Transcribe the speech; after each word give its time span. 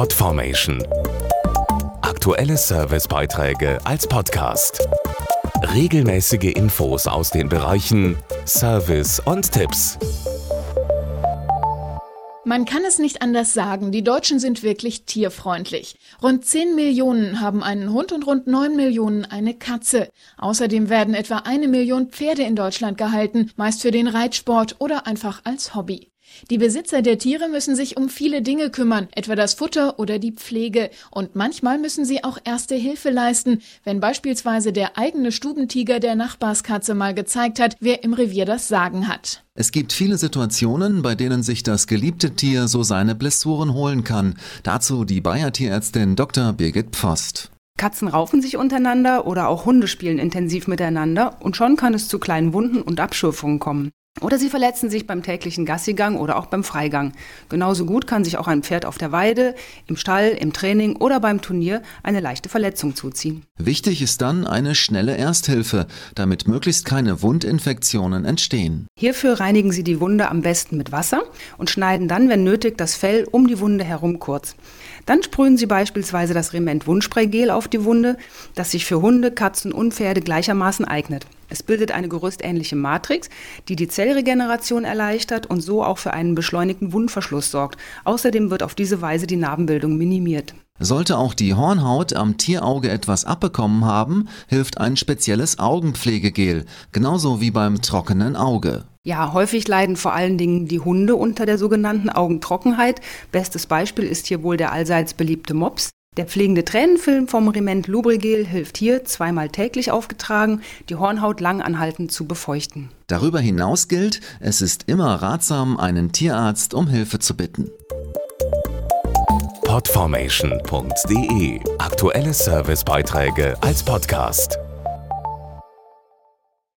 Podformation. 0.00 0.82
Aktuelle 2.00 2.56
Servicebeiträge 2.56 3.78
als 3.84 4.06
Podcast. 4.06 4.88
Regelmäßige 5.74 6.54
Infos 6.54 7.06
aus 7.06 7.28
den 7.28 7.50
Bereichen 7.50 8.16
Service 8.46 9.20
und 9.20 9.52
Tipps. 9.52 9.98
Man 12.46 12.64
kann 12.64 12.82
es 12.88 12.98
nicht 12.98 13.20
anders 13.20 13.52
sagen, 13.52 13.92
die 13.92 14.02
Deutschen 14.02 14.38
sind 14.38 14.62
wirklich 14.62 15.04
tierfreundlich. 15.04 15.96
Rund 16.22 16.46
10 16.46 16.74
Millionen 16.74 17.42
haben 17.42 17.62
einen 17.62 17.92
Hund 17.92 18.10
und 18.12 18.26
rund 18.26 18.46
9 18.46 18.74
Millionen 18.74 19.26
eine 19.26 19.52
Katze. 19.52 20.08
Außerdem 20.38 20.88
werden 20.88 21.12
etwa 21.12 21.42
eine 21.44 21.68
Million 21.68 22.08
Pferde 22.08 22.44
in 22.44 22.56
Deutschland 22.56 22.96
gehalten, 22.96 23.50
meist 23.56 23.82
für 23.82 23.90
den 23.90 24.08
Reitsport 24.08 24.76
oder 24.78 25.06
einfach 25.06 25.42
als 25.44 25.74
Hobby. 25.74 26.10
Die 26.50 26.58
Besitzer 26.58 27.02
der 27.02 27.18
Tiere 27.18 27.48
müssen 27.48 27.76
sich 27.76 27.96
um 27.96 28.08
viele 28.08 28.42
Dinge 28.42 28.70
kümmern, 28.70 29.08
etwa 29.12 29.34
das 29.34 29.54
Futter 29.54 29.98
oder 29.98 30.18
die 30.18 30.32
Pflege. 30.32 30.90
Und 31.10 31.36
manchmal 31.36 31.78
müssen 31.78 32.04
sie 32.04 32.24
auch 32.24 32.38
erste 32.44 32.74
Hilfe 32.74 33.10
leisten, 33.10 33.60
wenn 33.84 34.00
beispielsweise 34.00 34.72
der 34.72 34.98
eigene 34.98 35.32
Stubentiger 35.32 36.00
der 36.00 36.14
Nachbarskatze 36.14 36.94
mal 36.94 37.14
gezeigt 37.14 37.60
hat, 37.60 37.76
wer 37.80 38.04
im 38.04 38.14
Revier 38.14 38.44
das 38.44 38.68
Sagen 38.68 39.08
hat. 39.08 39.44
Es 39.54 39.72
gibt 39.72 39.92
viele 39.92 40.16
Situationen, 40.16 41.02
bei 41.02 41.14
denen 41.14 41.42
sich 41.42 41.62
das 41.62 41.86
geliebte 41.86 42.30
Tier 42.34 42.68
so 42.68 42.82
seine 42.82 43.14
Blessuren 43.14 43.74
holen 43.74 44.04
kann. 44.04 44.38
Dazu 44.62 45.04
die 45.04 45.20
Bayer 45.20 45.52
Tierärztin 45.52 46.16
Dr. 46.16 46.52
Birgit 46.52 46.96
Pfost. 46.96 47.50
Katzen 47.80 48.08
raufen 48.08 48.42
sich 48.42 48.58
untereinander 48.58 49.26
oder 49.26 49.48
auch 49.48 49.64
Hunde 49.64 49.88
spielen 49.88 50.18
intensiv 50.18 50.68
miteinander 50.68 51.38
und 51.40 51.56
schon 51.56 51.76
kann 51.76 51.94
es 51.94 52.08
zu 52.08 52.18
kleinen 52.18 52.52
Wunden 52.52 52.82
und 52.82 53.00
Abschürfungen 53.00 53.58
kommen. 53.58 53.90
Oder 54.20 54.38
sie 54.38 54.50
verletzen 54.50 54.90
sich 54.90 55.06
beim 55.06 55.22
täglichen 55.22 55.64
Gassigang 55.64 56.18
oder 56.18 56.36
auch 56.36 56.46
beim 56.46 56.64
Freigang. 56.64 57.12
Genauso 57.48 57.86
gut 57.86 58.06
kann 58.08 58.24
sich 58.24 58.36
auch 58.36 58.48
ein 58.48 58.62
Pferd 58.62 58.84
auf 58.84 58.98
der 58.98 59.12
Weide, 59.12 59.54
im 59.86 59.96
Stall, 59.96 60.30
im 60.30 60.52
Training 60.52 60.96
oder 60.96 61.20
beim 61.20 61.40
Turnier 61.40 61.80
eine 62.02 62.20
leichte 62.20 62.48
Verletzung 62.48 62.96
zuziehen. 62.96 63.44
Wichtig 63.56 64.02
ist 64.02 64.20
dann 64.20 64.46
eine 64.46 64.74
schnelle 64.74 65.16
Ersthilfe, 65.16 65.86
damit 66.16 66.48
möglichst 66.48 66.84
keine 66.84 67.22
Wundinfektionen 67.22 68.24
entstehen. 68.24 68.88
Hierfür 68.98 69.40
reinigen 69.40 69.70
Sie 69.70 69.84
die 69.84 70.00
Wunde 70.00 70.28
am 70.28 70.42
besten 70.42 70.76
mit 70.76 70.92
Wasser 70.92 71.22
und 71.56 71.70
schneiden 71.70 72.08
dann, 72.08 72.28
wenn 72.28 72.42
nötig, 72.42 72.76
das 72.76 72.96
Fell 72.96 73.26
um 73.30 73.46
die 73.46 73.60
Wunde 73.60 73.84
herum 73.84 74.18
kurz. 74.18 74.54
Dann 75.06 75.22
sprühen 75.22 75.56
Sie 75.56 75.66
beispielsweise 75.66 76.34
das 76.34 76.52
Rement 76.52 76.86
Wundspraygel 76.86 77.50
auf 77.50 77.68
die 77.68 77.84
Wunde, 77.84 78.18
das 78.54 78.72
sich 78.72 78.84
für 78.84 79.00
Hunde, 79.00 79.30
Katzen 79.30 79.72
und 79.72 79.94
Pferde 79.94 80.20
gleichermaßen 80.20 80.84
eignet. 80.84 81.26
Es 81.50 81.62
bildet 81.62 81.92
eine 81.92 82.08
gerüstähnliche 82.08 82.76
Matrix, 82.76 83.28
die 83.68 83.76
die 83.76 83.88
Zellregeneration 83.88 84.84
erleichtert 84.84 85.46
und 85.46 85.60
so 85.60 85.84
auch 85.84 85.98
für 85.98 86.12
einen 86.12 86.34
beschleunigten 86.34 86.92
Wundverschluss 86.92 87.50
sorgt. 87.50 87.78
Außerdem 88.04 88.50
wird 88.50 88.62
auf 88.62 88.74
diese 88.74 89.02
Weise 89.02 89.26
die 89.26 89.36
Narbenbildung 89.36 89.98
minimiert. 89.98 90.54
Sollte 90.78 91.18
auch 91.18 91.34
die 91.34 91.52
Hornhaut 91.52 92.14
am 92.14 92.38
Tierauge 92.38 92.88
etwas 92.88 93.26
abbekommen 93.26 93.84
haben, 93.84 94.28
hilft 94.48 94.78
ein 94.78 94.96
spezielles 94.96 95.58
Augenpflegegel, 95.58 96.64
genauso 96.90 97.42
wie 97.42 97.50
beim 97.50 97.82
trockenen 97.82 98.34
Auge. 98.34 98.84
Ja, 99.04 99.34
häufig 99.34 99.68
leiden 99.68 99.96
vor 99.96 100.14
allen 100.14 100.38
Dingen 100.38 100.68
die 100.68 100.80
Hunde 100.80 101.16
unter 101.16 101.44
der 101.44 101.58
sogenannten 101.58 102.08
Augentrockenheit. 102.08 103.00
Bestes 103.32 103.66
Beispiel 103.66 104.04
ist 104.04 104.26
hier 104.26 104.42
wohl 104.42 104.56
der 104.56 104.72
allseits 104.72 105.12
beliebte 105.12 105.52
Mops. 105.52 105.90
Der 106.16 106.26
pflegende 106.26 106.64
Tränenfilm 106.64 107.28
vom 107.28 107.46
Riment 107.46 107.86
Lubrigel 107.86 108.44
hilft 108.44 108.76
hier, 108.76 109.04
zweimal 109.04 109.48
täglich 109.48 109.92
aufgetragen, 109.92 110.60
die 110.88 110.96
Hornhaut 110.96 111.40
lang 111.40 111.62
anhaltend 111.62 112.10
zu 112.10 112.26
befeuchten. 112.26 112.90
Darüber 113.06 113.38
hinaus 113.38 113.86
gilt, 113.86 114.20
es 114.40 114.60
ist 114.60 114.88
immer 114.88 115.22
ratsam, 115.22 115.78
einen 115.78 116.10
Tierarzt 116.10 116.74
um 116.74 116.88
Hilfe 116.88 117.20
zu 117.20 117.36
bitten. 117.36 117.70
Podformation.de 119.62 121.60
Aktuelle 121.78 122.34
Servicebeiträge 122.34 123.56
als 123.62 123.84
Podcast. 123.84 124.58